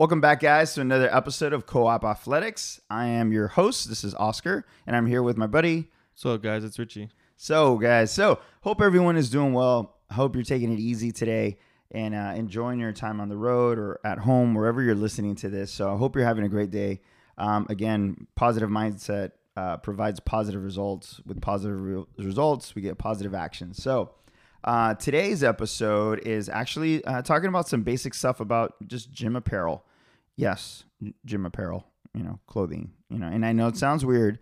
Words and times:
Welcome 0.00 0.22
back, 0.22 0.40
guys, 0.40 0.72
to 0.72 0.80
another 0.80 1.14
episode 1.14 1.52
of 1.52 1.66
Coop 1.66 2.02
Athletics. 2.02 2.80
I 2.88 3.04
am 3.04 3.32
your 3.32 3.48
host. 3.48 3.86
This 3.86 4.02
is 4.02 4.14
Oscar, 4.14 4.64
and 4.86 4.96
I'm 4.96 5.06
here 5.06 5.22
with 5.22 5.36
my 5.36 5.46
buddy. 5.46 5.90
So, 6.14 6.38
guys, 6.38 6.64
it's 6.64 6.78
Richie. 6.78 7.10
So, 7.36 7.76
guys, 7.76 8.10
so 8.10 8.38
hope 8.62 8.80
everyone 8.80 9.18
is 9.18 9.28
doing 9.28 9.52
well. 9.52 9.98
Hope 10.10 10.34
you're 10.34 10.42
taking 10.42 10.72
it 10.72 10.80
easy 10.80 11.12
today 11.12 11.58
and 11.90 12.14
uh, 12.14 12.32
enjoying 12.34 12.80
your 12.80 12.92
time 12.92 13.20
on 13.20 13.28
the 13.28 13.36
road 13.36 13.78
or 13.78 14.00
at 14.02 14.16
home, 14.16 14.54
wherever 14.54 14.80
you're 14.80 14.94
listening 14.94 15.34
to 15.34 15.50
this. 15.50 15.70
So, 15.70 15.92
I 15.92 15.98
hope 15.98 16.16
you're 16.16 16.24
having 16.24 16.44
a 16.44 16.48
great 16.48 16.70
day. 16.70 17.02
Um, 17.36 17.66
again, 17.68 18.26
positive 18.36 18.70
mindset 18.70 19.32
uh, 19.54 19.76
provides 19.76 20.18
positive 20.18 20.64
results. 20.64 21.20
With 21.26 21.42
positive 21.42 21.78
re- 21.78 22.06
results, 22.16 22.74
we 22.74 22.80
get 22.80 22.96
positive 22.96 23.34
action. 23.34 23.74
So, 23.74 24.12
uh, 24.64 24.94
today's 24.94 25.44
episode 25.44 26.20
is 26.20 26.48
actually 26.48 27.04
uh, 27.04 27.20
talking 27.20 27.50
about 27.50 27.68
some 27.68 27.82
basic 27.82 28.14
stuff 28.14 28.40
about 28.40 28.76
just 28.88 29.12
gym 29.12 29.36
apparel. 29.36 29.84
Yes, 30.40 30.84
gym 31.24 31.46
apparel, 31.46 31.86
you 32.14 32.22
know, 32.22 32.38
clothing, 32.46 32.92
you 33.08 33.18
know, 33.18 33.26
and 33.26 33.44
I 33.44 33.52
know 33.52 33.68
it 33.68 33.76
sounds 33.76 34.04
weird, 34.04 34.38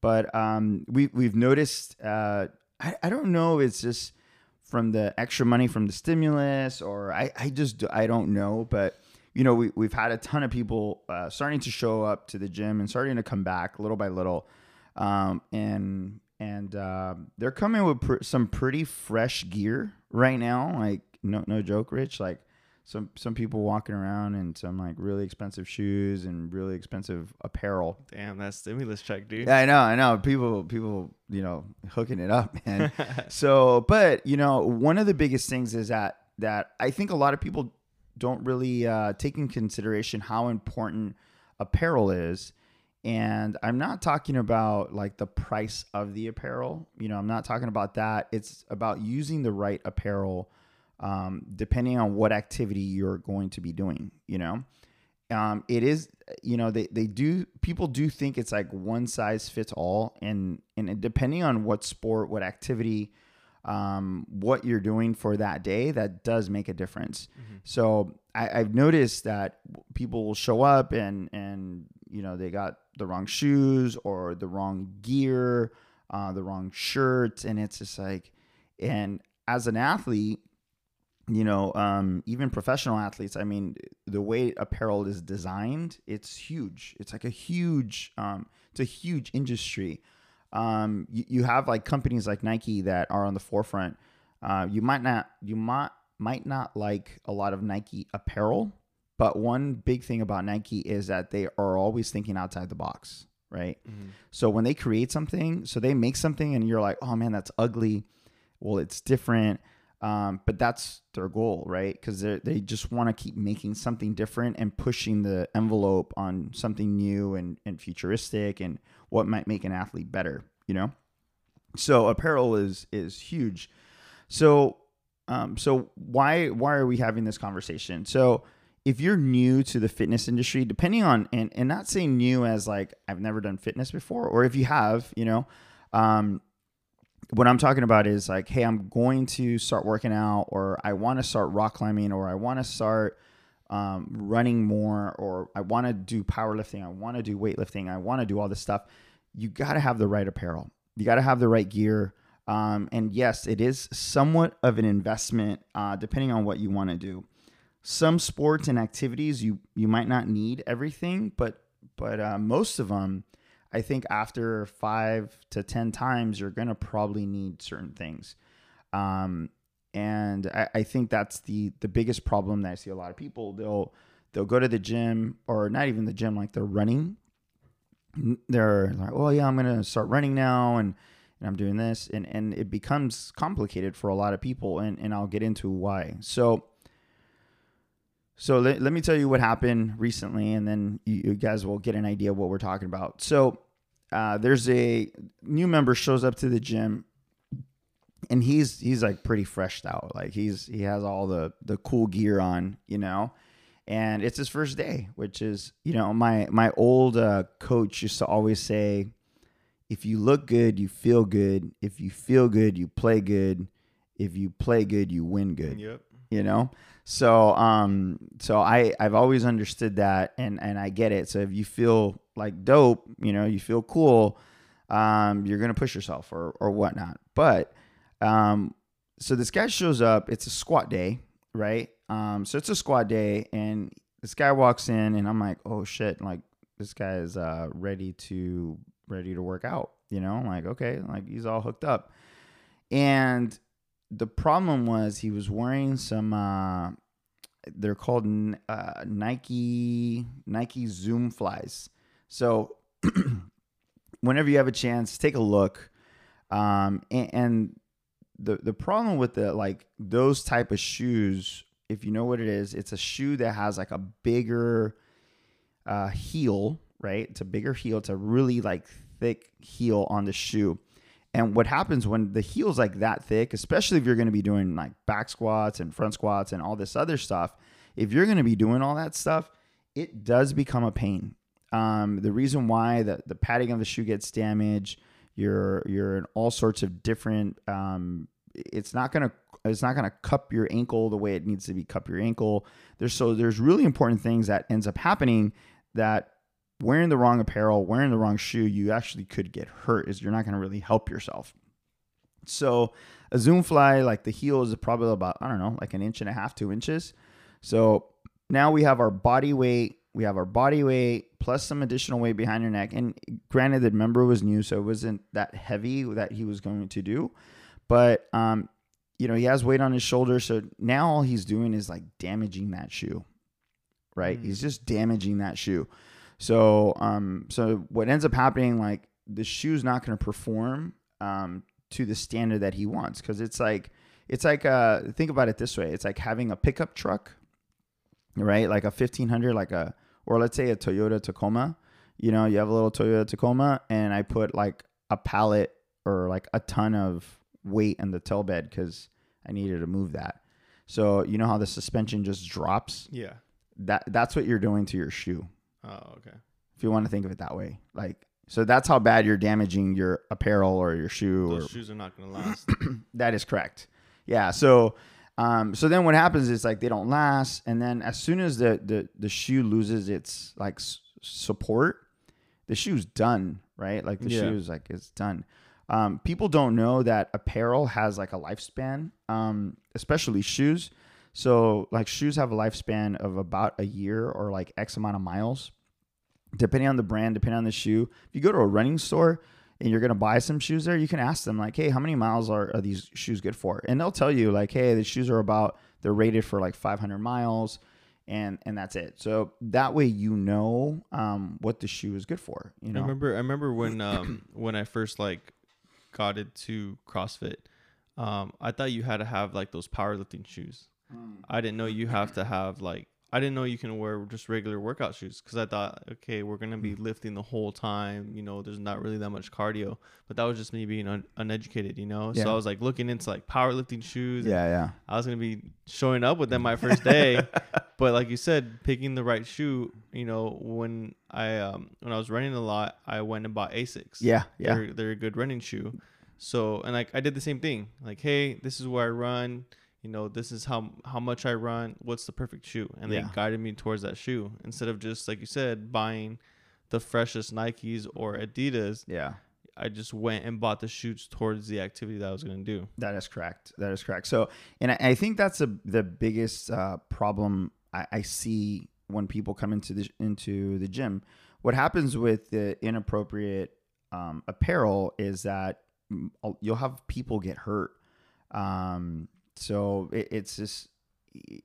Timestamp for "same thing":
437.40-437.88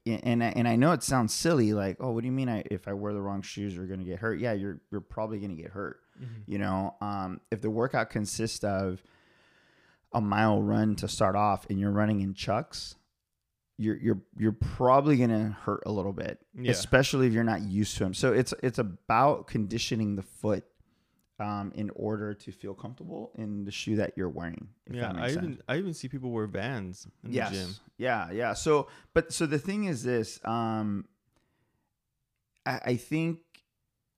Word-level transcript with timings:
and 0.06 0.42
and 0.42 0.68
I 0.68 0.76
know 0.76 0.92
it 0.92 1.04
sounds 1.04 1.34
silly, 1.34 1.74
like, 1.74 1.98
oh, 2.00 2.12
what 2.12 2.22
do 2.22 2.28
you 2.28 2.32
mean? 2.32 2.50
I 2.50 2.64
if 2.72 2.88
I 2.88 2.94
wear 2.94 3.14
the 3.14 3.22
wrong 3.22 3.42
shoes, 3.42 3.76
you're 3.76 3.88
gonna 3.88 4.04
get 4.04 4.20
hurt? 4.20 4.40
Yeah, 4.40 4.54
you're 4.54 4.80
you're 4.92 5.02
probably 5.02 5.40
gonna 5.40 5.56
get 5.56 5.72
hurt. 5.72 6.00
Mm-hmm. 6.22 6.52
You 6.52 6.58
know, 6.60 6.96
um, 7.02 7.42
if 7.52 7.62
the 7.62 7.70
workout 7.70 8.10
consists 8.10 8.64
of 8.64 9.02
a 10.14 10.22
mile 10.22 10.62
run 10.62 10.96
to 10.98 11.08
start 11.08 11.36
off, 11.36 11.66
and 11.70 11.80
you're 11.80 11.92
running 11.92 12.22
in 12.22 12.34
chucks, 12.34 12.96
you're 13.78 13.98
you're 13.98 14.22
you're 14.38 14.54
probably 14.54 15.18
gonna 15.18 15.58
hurt 15.62 15.84
a 15.86 15.92
little 15.92 16.14
bit, 16.14 16.40
yeah. 16.56 16.72
especially 16.72 17.28
if 17.28 17.34
you're 17.34 17.44
not 17.44 17.62
used 17.62 17.98
to 17.98 18.04
them. 18.04 18.14
So 18.14 18.34
it's 18.34 18.54
it's 18.64 18.80
about 18.80 19.48
conditioning 19.48 20.16
the 20.16 20.24
foot 20.24 20.66
um, 21.40 21.72
in 21.76 21.92
order 21.96 22.34
to 22.34 22.52
feel 22.52 22.74
comfortable 22.74 23.32
in 23.36 23.64
the 23.64 23.72
shoe 23.72 23.96
that 23.98 24.14
you're 24.16 24.30
wearing. 24.30 24.70
Yeah, 24.90 25.14
I 25.16 25.28
sense. 25.28 25.38
even 25.38 25.60
I 25.68 25.78
even 25.78 25.94
see 25.94 26.08
people 26.08 26.32
wear 26.32 26.48
Vans 26.48 27.08
in 27.24 27.34
yes. 27.34 27.52
the 27.52 27.56
gym. 27.56 27.70
Yeah, 27.98 28.32
yeah. 28.32 28.54
So, 28.54 28.88
but 29.14 29.32
so 29.32 29.46
the 29.46 29.60
thing 29.60 29.86
is 29.86 30.04
this: 30.04 30.40
um, 30.44 31.06
I, 32.66 32.80
I 32.86 32.96
think 32.96 33.40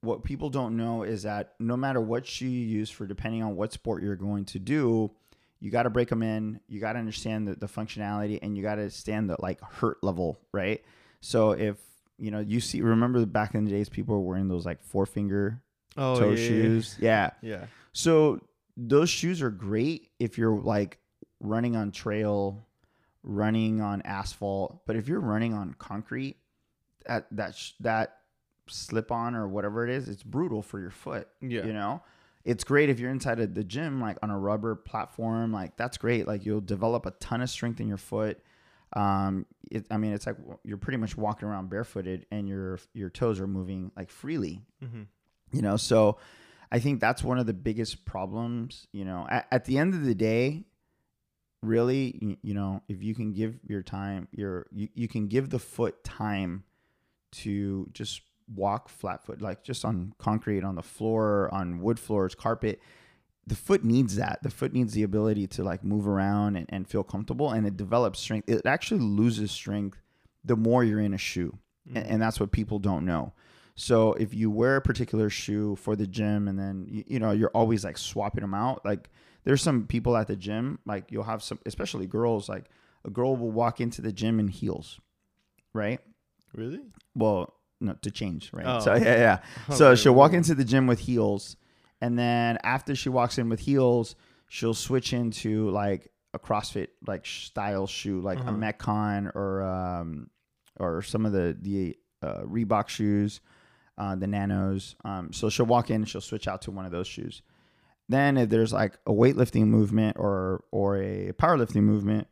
what 0.02 0.24
people 0.24 0.50
don't 0.50 0.78
know 0.78 1.04
is 1.04 1.24
that 1.24 1.56
no 1.60 1.76
matter 1.76 2.00
what 2.00 2.26
shoe 2.26 2.48
you 2.48 2.66
use 2.66 2.90
for, 2.90 3.06
depending 3.06 3.44
on 3.44 3.56
what 3.56 3.74
sport 3.74 4.02
you're 4.02 4.16
going 4.16 4.46
to 4.46 4.60
do, 4.60 5.12
you 5.60 5.72
got 5.72 5.84
to 5.84 5.90
break 5.90 6.08
them 6.08 6.24
in. 6.24 6.62
You 6.70 6.80
got 6.80 6.94
to 6.94 7.00
understand 7.00 7.48
the, 7.50 7.56
the 7.56 7.68
functionality, 7.68 8.40
and 8.42 8.56
you 8.56 8.64
got 8.64 8.76
to 8.76 8.90
stand 8.90 9.30
the 9.30 9.36
like 9.40 9.62
hurt 9.62 10.02
level, 10.04 10.40
right? 10.54 10.84
So 11.20 11.52
if 11.52 11.78
you 12.18 12.32
know, 12.32 12.40
you 12.40 12.62
see, 12.62 12.82
remember 12.82 13.26
back 13.26 13.56
in 13.56 13.66
the 13.66 13.72
days, 13.72 13.90
people 13.90 14.16
were 14.16 14.22
wearing 14.22 14.48
those 14.48 14.66
like 14.66 14.82
four 14.82 15.06
finger 15.06 15.62
oh, 15.98 16.20
toe 16.20 16.30
yeah, 16.32 16.36
shoes. 16.36 16.96
Yeah. 17.00 17.30
yeah. 17.42 17.66
So 17.94 18.42
those 18.78 19.10
shoes 19.10 19.42
are 19.42 19.50
great 19.50 20.10
if 20.20 20.38
you're 20.38 20.60
like 20.60 21.00
running 21.40 21.76
on 21.76 21.92
trail, 21.92 22.68
running 23.24 23.82
on 23.82 24.02
asphalt. 24.04 24.82
But 24.86 24.96
if 24.96 25.08
you're 25.08 25.20
running 25.20 25.54
on 25.54 25.76
concrete, 25.78 26.38
that 27.06 27.28
that 27.32 27.56
sh- 27.56 27.72
that 27.82 28.18
slip 28.68 29.12
on 29.12 29.36
or 29.36 29.48
whatever 29.48 29.88
it 29.88 29.92
is, 29.92 30.08
it's 30.08 30.24
brutal 30.24 30.62
for 30.62 30.80
your 30.80 30.92
foot. 30.92 31.28
Yeah. 31.42 31.66
You 31.66 31.74
know, 31.74 32.02
it's 32.46 32.64
great 32.64 32.90
if 32.90 33.00
you're 33.00 33.12
inside 33.12 33.40
of 33.40 33.54
the 33.54 33.64
gym, 33.64 34.00
like 34.00 34.18
on 34.22 34.30
a 34.30 34.38
rubber 34.38 34.76
platform. 34.76 35.52
Like 35.52 35.78
that's 35.78 35.98
great. 35.98 36.28
Like 36.28 36.46
you'll 36.46 36.62
develop 36.62 37.06
a 37.06 37.12
ton 37.12 37.42
of 37.42 37.50
strength 37.50 37.80
in 37.80 37.88
your 37.88 37.98
foot. 37.98 38.40
Um, 38.94 39.46
it, 39.70 39.86
I 39.92 39.98
mean, 39.98 40.14
it's 40.14 40.26
like 40.26 40.38
you're 40.64 40.78
pretty 40.78 40.98
much 40.98 41.16
walking 41.16 41.48
around 41.48 41.70
barefooted, 41.70 42.26
and 42.32 42.48
your 42.48 42.80
your 42.94 43.10
toes 43.10 43.40
are 43.40 43.48
moving 43.48 43.92
like 43.96 44.10
freely. 44.10 44.64
Mm-hmm 44.84 45.04
you 45.52 45.62
know 45.62 45.78
so 45.78 46.18
i 46.72 46.80
think 46.80 47.00
that's 47.00 47.24
one 47.24 47.40
of 47.40 47.46
the 47.46 47.54
biggest 47.54 48.06
problems 48.06 48.88
you 48.92 49.06
know 49.06 49.28
at, 49.30 49.48
at, 49.52 49.66
the 49.66 49.78
end 49.78 49.94
of 49.94 50.04
the 50.04 50.16
day 50.16 50.66
really, 51.62 52.18
you, 52.22 52.38
you 52.42 52.54
know, 52.54 52.82
if 52.88 53.04
you 53.04 53.14
can 53.14 53.34
give 53.34 53.60
your 53.68 53.82
time, 53.82 54.28
your 54.32 54.68
you, 54.72 54.90
you 54.94 55.08
can 55.08 55.28
give 55.28 55.50
the 55.50 55.60
foot 55.60 56.04
time 56.04 56.64
to 57.32 57.88
just 57.94 58.22
walk 58.54 58.90
flat 58.90 59.24
foot, 59.26 59.42
like 59.42 59.64
just 59.64 59.86
on 59.86 60.14
concrete, 60.18 60.64
on 60.64 60.76
the 60.76 60.84
floor, 60.84 61.50
on 61.54 61.82
wood 61.82 62.00
floors, 62.00 62.36
carpet. 62.36 62.80
The 63.48 63.56
foot 63.56 63.84
needs 63.84 64.16
that. 64.16 64.40
The 64.44 64.52
foot 64.52 64.74
needs 64.74 64.94
the 64.94 65.04
ability 65.04 65.48
to 65.48 65.64
like 65.64 65.84
move 65.84 66.08
around 66.08 66.56
and, 66.56 66.68
and 66.70 66.88
feel 66.88 67.04
comfortable, 67.04 67.52
and 67.52 67.66
it 67.66 67.78
develops 67.78 68.20
strength. 68.20 68.50
It 68.50 68.66
actually 68.66 69.02
loses 69.02 69.52
strength 69.52 69.98
the 70.46 70.56
more 70.56 70.84
you're 70.84 71.00
in 71.00 71.14
a 71.14 71.18
shoe, 71.18 71.58
and, 71.88 72.06
mm. 72.06 72.12
and 72.12 72.22
that's 72.22 72.40
what 72.40 72.52
people 72.52 72.80
don't 72.80 73.06
know. 73.06 73.34
So 73.80 74.12
if 74.14 74.34
you 74.34 74.52
wear 74.52 74.76
a 74.76 74.82
particular 74.82 75.30
shoe 75.30 75.78
for 75.78 75.96
the 75.96 76.06
gym, 76.06 76.50
and 76.50 76.60
then 76.60 76.86
you, 76.90 77.04
you 77.08 77.20
know 77.20 77.32
you're 77.32 77.52
always 77.56 77.86
like 77.86 77.98
swapping 77.98 78.42
them 78.42 78.54
out, 78.54 78.84
like 78.84 79.10
there's 79.46 79.62
some 79.62 79.88
people 79.88 80.18
at 80.18 80.28
the 80.28 80.36
gym, 80.36 80.80
like 80.86 81.12
you'll 81.14 81.24
have 81.24 81.42
some, 81.42 81.60
especially 81.66 82.06
girls, 82.06 82.50
like 82.50 82.66
a 83.06 83.10
girl 83.10 83.38
will 83.38 83.52
walk 83.52 83.80
into 83.80 84.02
the 84.02 84.12
gym 84.12 84.38
in 84.38 84.50
heels, 84.50 85.00
right? 85.74 86.02
Really? 86.54 86.82
Well, 87.16 87.54
no, 87.80 87.94
to 88.02 88.12
change, 88.12 88.52
right? 88.52 88.66
Oh. 88.68 88.80
So 88.82 88.96
yeah, 88.96 89.16
yeah. 89.16 89.40
So 89.76 89.92
Okay, 89.92 90.02
she'll 90.02 90.14
walk 90.16 90.34
into 90.34 90.56
the 90.56 90.66
gym 90.66 90.86
with 90.86 91.00
heels, 91.00 91.56
and 92.02 92.20
then 92.20 92.58
after 92.64 92.96
she 92.96 93.08
walks 93.08 93.38
in 93.38 93.48
with 93.48 93.62
heels, 93.62 94.16
she'll 94.50 94.74
switch 94.74 95.14
into 95.14 95.70
like 95.70 96.12
a 96.34 96.40
CrossFit 96.40 96.90
like 97.08 97.26
style 97.26 97.88
shoe, 97.88 98.20
like 98.20 98.40
Uh-huh. 98.40 98.52
a 98.52 98.54
Metcon 98.54 99.34
or 99.36 99.64
um 99.64 100.30
or 100.78 101.02
some 101.02 101.26
of 101.26 101.32
the 101.32 101.56
the 101.62 101.96
uh, 102.22 102.42
Reebok 102.44 102.90
shoes, 102.90 103.40
uh, 104.00 104.16
the 104.16 104.28
Nanos. 104.28 104.96
Um, 105.04 105.32
so 105.32 105.50
she'll 105.50 105.66
walk 105.66 105.92
in, 105.92 106.06
she'll 106.06 106.22
switch 106.22 106.48
out 106.48 106.64
to 106.64 106.72
one 106.72 106.86
of 106.86 106.92
those 106.92 107.08
shoes. 107.08 107.42
Then 108.08 108.38
if 108.38 108.50
there's 108.50 108.74
like 108.74 108.98
a 109.06 109.12
weightlifting 109.12 109.68
movement 109.68 110.18
or 110.18 110.64
or 110.72 110.98
a 110.98 111.32
powerlifting 111.34 111.84
movement, 111.84 112.28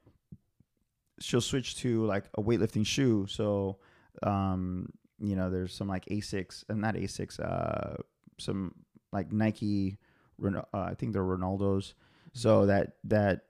she'll 1.20 1.42
switch 1.42 1.78
to 1.78 2.06
like 2.06 2.26
a 2.36 2.42
weightlifting 2.42 2.86
shoe. 2.86 3.28
So 3.30 3.78
um, 4.24 4.90
you 5.20 5.36
know, 5.36 5.50
there's 5.50 5.74
some 5.74 5.88
like 5.88 6.06
Asics, 6.06 6.64
and 6.70 6.82
not 6.82 6.96
Asics, 6.96 7.40
uh, 7.40 8.02
some 8.40 8.74
like 9.12 9.32
Nike, 9.32 9.98
uh, 10.44 10.62
I 10.74 10.94
think 10.96 11.14
they're 11.14 11.24
Ronaldo's. 11.24 11.94
So 12.34 12.68
that 12.68 12.94
that 13.06 13.42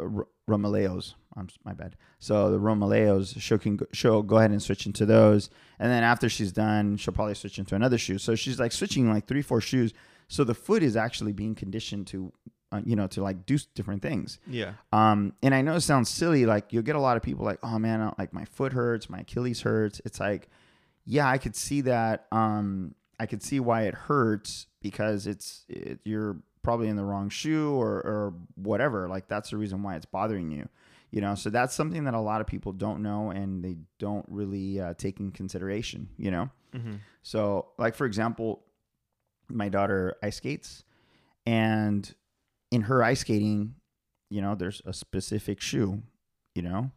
uh, 0.00 0.04
R- 0.04 0.28
Romaleos, 0.48 1.14
I'm 1.36 1.48
my 1.64 1.72
bad. 1.74 1.96
So 2.18 2.50
the 2.50 2.58
Romaleos, 2.58 3.40
she'll 3.40 3.58
can 3.58 3.76
go, 3.76 3.86
she'll 3.92 4.22
go 4.22 4.38
ahead 4.38 4.50
and 4.50 4.62
switch 4.62 4.86
into 4.86 5.04
those, 5.06 5.50
and 5.78 5.90
then 5.92 6.02
after 6.02 6.28
she's 6.28 6.52
done, 6.52 6.96
she'll 6.96 7.14
probably 7.14 7.34
switch 7.34 7.58
into 7.58 7.74
another 7.74 7.98
shoe. 7.98 8.18
So 8.18 8.34
she's 8.34 8.58
like 8.58 8.72
switching 8.72 9.08
like 9.10 9.26
three, 9.26 9.42
four 9.42 9.60
shoes. 9.60 9.92
So 10.28 10.44
the 10.44 10.54
foot 10.54 10.82
is 10.82 10.96
actually 10.96 11.32
being 11.32 11.54
conditioned 11.54 12.06
to, 12.08 12.32
uh, 12.72 12.80
you 12.84 12.96
know, 12.96 13.06
to 13.08 13.22
like 13.22 13.46
do 13.46 13.58
different 13.74 14.02
things. 14.02 14.38
Yeah. 14.48 14.72
Um, 14.92 15.34
and 15.42 15.54
I 15.54 15.62
know 15.62 15.76
it 15.76 15.82
sounds 15.82 16.08
silly. 16.08 16.46
Like 16.46 16.72
you'll 16.72 16.82
get 16.82 16.96
a 16.96 17.00
lot 17.00 17.16
of 17.16 17.22
people 17.22 17.44
like, 17.44 17.58
oh 17.62 17.78
man, 17.78 18.00
I- 18.00 18.12
like 18.18 18.32
my 18.32 18.44
foot 18.44 18.72
hurts, 18.72 19.08
my 19.08 19.18
Achilles 19.20 19.60
hurts. 19.60 20.00
It's 20.04 20.18
like, 20.18 20.48
yeah, 21.04 21.28
I 21.28 21.38
could 21.38 21.54
see 21.54 21.82
that. 21.82 22.26
Um, 22.32 22.94
I 23.20 23.26
could 23.26 23.42
see 23.42 23.60
why 23.60 23.82
it 23.82 23.94
hurts 23.94 24.66
because 24.82 25.26
it's 25.26 25.64
it, 25.68 26.00
you're 26.04 26.36
probably 26.62 26.88
in 26.88 26.96
the 26.96 27.04
wrong 27.04 27.28
shoe 27.28 27.70
or 27.74 27.94
or 27.98 28.34
whatever. 28.56 29.08
Like 29.08 29.28
that's 29.28 29.50
the 29.50 29.56
reason 29.56 29.84
why 29.84 29.94
it's 29.94 30.04
bothering 30.06 30.50
you. 30.50 30.68
You 31.10 31.20
know, 31.20 31.34
so 31.34 31.50
that's 31.50 31.74
something 31.74 32.04
that 32.04 32.14
a 32.14 32.20
lot 32.20 32.40
of 32.40 32.46
people 32.46 32.72
don't 32.72 33.02
know 33.02 33.30
and 33.30 33.64
they 33.64 33.76
don't 33.98 34.26
really 34.28 34.80
uh, 34.80 34.94
take 34.98 35.20
in 35.20 35.30
consideration. 35.30 36.08
You 36.16 36.30
know. 36.30 36.50
Mm-hmm. 36.74 36.96
So, 37.22 37.68
like 37.78 37.94
for 37.94 38.06
example, 38.06 38.64
my 39.48 39.68
daughter 39.68 40.16
ice 40.22 40.36
skates, 40.36 40.84
and 41.46 42.12
in 42.70 42.82
her 42.82 43.02
ice 43.02 43.20
skating, 43.20 43.76
you 44.30 44.40
know, 44.40 44.54
there's 44.54 44.82
a 44.84 44.92
specific 44.92 45.60
shoe. 45.60 46.02
You 46.54 46.62
know, 46.62 46.90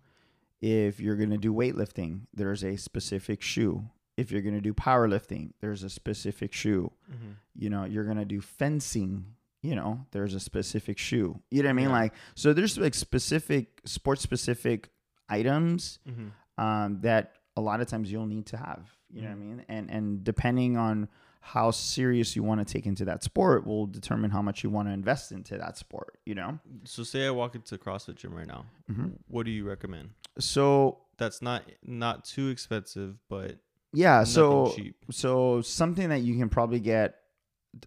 if 0.62 1.00
you're 1.00 1.16
gonna 1.16 1.38
do 1.38 1.54
weightlifting, 1.54 2.22
there's 2.34 2.64
a 2.64 2.78
specific 2.78 3.42
shoe. 3.42 3.86
If 4.18 4.32
you're 4.32 4.42
gonna 4.42 4.62
do 4.62 4.74
powerlifting, 4.74 5.52
there's 5.62 5.84
a 5.84 5.90
specific 5.90 6.54
shoe. 6.54 6.92
Mm-hmm. 7.10 7.32
You 7.56 7.70
know, 7.70 7.86
you're 7.86 8.06
gonna 8.06 8.26
do 8.26 8.42
fencing. 8.42 9.36
You 9.62 9.76
know, 9.76 10.06
there's 10.12 10.36
a 10.36 10.40
specific 10.40 10.98
shoe. 10.98 11.40
You 11.52 11.64
know 11.64 11.68
what 11.68 11.72
I 11.72 11.74
mean? 11.74 11.86
Yeah. 11.90 11.92
Like, 12.00 12.14
so 12.36 12.54
there's 12.54 12.78
like 12.78 12.94
specific 12.94 13.82
sports 13.86 14.22
specific 14.22 14.90
items 15.28 16.00
Mm-hmm. 16.10 16.64
um, 16.64 17.00
that 17.02 17.34
a 17.58 17.62
lot 17.62 17.82
of 17.82 17.88
times 17.88 18.12
you'll 18.12 18.26
need 18.26 18.46
to 18.48 18.58
have. 18.58 18.90
You 19.12 19.22
know 19.24 19.28
what 19.30 19.34
I 19.34 19.40
mean? 19.40 19.66
And 19.70 19.90
and 19.92 20.24
depending 20.24 20.78
on 20.78 21.10
how 21.42 21.72
serious 21.72 22.36
you 22.36 22.44
want 22.44 22.66
to 22.66 22.72
take 22.74 22.86
into 22.86 23.06
that 23.06 23.24
sport 23.24 23.66
will 23.66 23.86
determine 23.88 24.30
how 24.30 24.42
much 24.42 24.64
you 24.64 24.70
want 24.70 24.88
to 24.88 24.94
invest 24.94 25.32
into 25.32 25.58
that 25.58 25.78
sport. 25.78 26.20
You 26.26 26.36
know. 26.36 26.60
So 26.86 27.04
say 27.04 27.26
I 27.28 27.32
walk 27.32 27.56
into 27.56 27.78
CrossFit 27.78 28.16
gym 28.16 28.34
right 28.36 28.48
now. 28.48 28.66
Mhm. 28.92 29.14
What 29.28 29.46
do 29.46 29.52
you 29.52 29.66
recommend? 29.68 30.12
So 30.38 31.00
That's 31.18 31.42
not 31.42 31.64
not 31.84 32.24
too 32.24 32.48
expensive, 32.50 33.18
but 33.30 33.58
yeah, 33.94 34.24
so 34.24 34.72
cheap. 34.76 34.96
so 35.12 35.62
something 35.62 36.10
that 36.10 36.20
you 36.22 36.38
can 36.38 36.48
probably 36.50 36.80
get, 36.80 37.16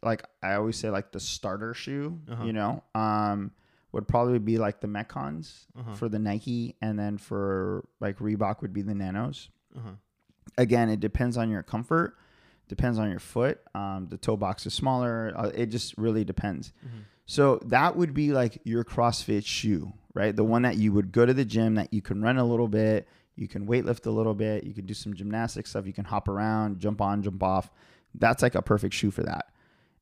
like 0.02 0.24
I 0.42 0.54
always 0.54 0.76
say, 0.76 0.90
like 0.90 1.12
the 1.12 1.20
starter 1.20 1.74
shoe. 1.74 2.18
Uh-huh. 2.30 2.44
You 2.44 2.52
know, 2.52 2.82
um, 2.94 3.50
would 3.92 4.08
probably 4.08 4.38
be 4.38 4.56
like 4.58 4.80
the 4.80 4.86
Metcons 4.88 5.66
Uh-huh. 5.78 5.94
for 5.94 6.08
the 6.08 6.18
Nike, 6.18 6.76
and 6.80 6.98
then 6.98 7.18
for 7.18 7.84
like 8.00 8.18
Reebok 8.18 8.62
would 8.62 8.72
be 8.72 8.82
the 8.82 8.94
Nanos. 8.94 9.48
Uh-huh. 9.76 9.90
again, 10.58 10.90
it 10.90 11.00
depends 11.00 11.36
on 11.38 11.48
your 11.50 11.62
comfort, 11.62 12.16
depends 12.68 12.98
on 12.98 13.08
your 13.10 13.18
foot. 13.20 13.60
Um, 13.74 14.08
the 14.10 14.18
toe 14.18 14.36
box 14.36 14.66
is 14.66 14.74
smaller. 14.74 15.32
Uh, 15.36 15.50
it 15.54 15.66
just 15.66 15.96
really 15.96 16.24
depends. 16.24 16.72
Mhm. 16.84 17.04
So 17.24 17.56
that 17.66 17.96
would 17.96 18.12
be 18.12 18.32
like 18.32 18.58
your 18.64 18.84
CrossFit 18.84 19.46
shoe, 19.46 19.92
right? 20.14 20.34
The 20.34 20.44
one 20.44 20.62
that 20.62 20.76
you 20.76 20.92
would 20.92 21.10
go 21.12 21.24
to 21.24 21.32
the 21.32 21.44
gym 21.44 21.76
that 21.76 21.94
you 21.94 22.02
can 22.02 22.20
run 22.20 22.36
a 22.36 22.44
little 22.44 22.68
bit, 22.68 23.08
you 23.36 23.48
can 23.48 23.66
weightlift 23.66 24.04
a 24.06 24.10
little 24.10 24.34
bit, 24.34 24.64
you 24.64 24.74
can 24.74 24.84
do 24.84 24.92
some 24.94 25.14
gymnastic 25.14 25.66
stuff, 25.66 25.86
you 25.86 25.92
can 25.94 26.04
hop 26.04 26.28
around, 26.28 26.78
jump 26.80 27.00
on, 27.00 27.22
jump 27.22 27.42
off. 27.42 27.70
That's 28.14 28.42
like 28.42 28.54
a 28.54 28.60
perfect 28.62 28.94
shoe 28.94 29.10
for 29.10 29.22
that. 29.22 29.46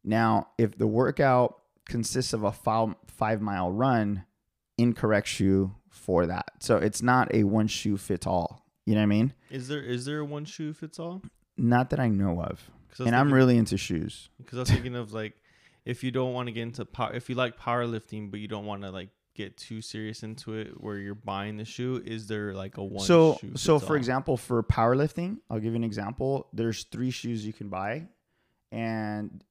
Now, 0.04 0.48
if 0.58 0.76
the 0.78 0.86
workout 0.86 1.58
consists 1.86 2.32
of 2.32 2.44
a 2.44 2.52
five, 2.52 2.94
five 3.06 3.40
mile 3.40 3.70
run, 3.70 4.24
incorrect 4.78 5.28
shoe 5.28 5.74
for 5.88 6.26
that. 6.26 6.50
So 6.60 6.76
it's 6.76 7.02
not 7.02 7.34
a 7.34 7.44
one 7.44 7.66
shoe 7.66 7.96
fits 7.96 8.26
all. 8.26 8.64
You 8.86 8.94
know 8.94 9.00
what 9.00 9.04
I 9.04 9.06
mean? 9.06 9.34
Is 9.50 9.68
there 9.68 9.82
is 9.82 10.04
there 10.04 10.20
a 10.20 10.24
one 10.24 10.44
shoe 10.44 10.72
fits 10.72 10.98
all? 10.98 11.22
Not 11.56 11.90
that 11.90 12.00
I 12.00 12.08
know 12.08 12.42
of. 12.42 12.70
And 12.98 13.14
I'm 13.14 13.32
really 13.32 13.56
into 13.56 13.76
shoes. 13.76 14.28
because 14.38 14.58
I 14.58 14.62
was 14.62 14.70
thinking 14.70 14.96
of 14.96 15.12
like 15.12 15.34
if 15.84 16.02
you 16.02 16.10
don't 16.10 16.32
want 16.32 16.48
to 16.48 16.52
get 16.52 16.62
into 16.62 16.84
power, 16.84 17.12
if 17.14 17.28
you 17.28 17.34
like 17.34 17.58
powerlifting 17.58 18.30
but 18.30 18.40
you 18.40 18.48
don't 18.48 18.66
want 18.66 18.82
to 18.82 18.90
like 18.90 19.10
get 19.34 19.56
too 19.56 19.80
serious 19.80 20.22
into 20.22 20.54
it, 20.54 20.82
where 20.82 20.98
you're 20.98 21.14
buying 21.14 21.56
the 21.56 21.64
shoe, 21.64 22.02
is 22.04 22.26
there 22.26 22.52
like 22.52 22.76
a 22.78 22.84
one? 22.84 23.04
so 23.04 23.38
shoe 23.40 23.52
so 23.56 23.78
for 23.78 23.90
all? 23.90 23.96
example, 23.96 24.36
for 24.36 24.62
powerlifting, 24.62 25.38
I'll 25.48 25.60
give 25.60 25.72
you 25.72 25.76
an 25.76 25.84
example. 25.84 26.48
There's 26.52 26.84
three 26.84 27.10
shoes 27.10 27.46
you 27.46 27.52
can 27.52 27.68
buy, 27.68 28.08
and 28.72 29.42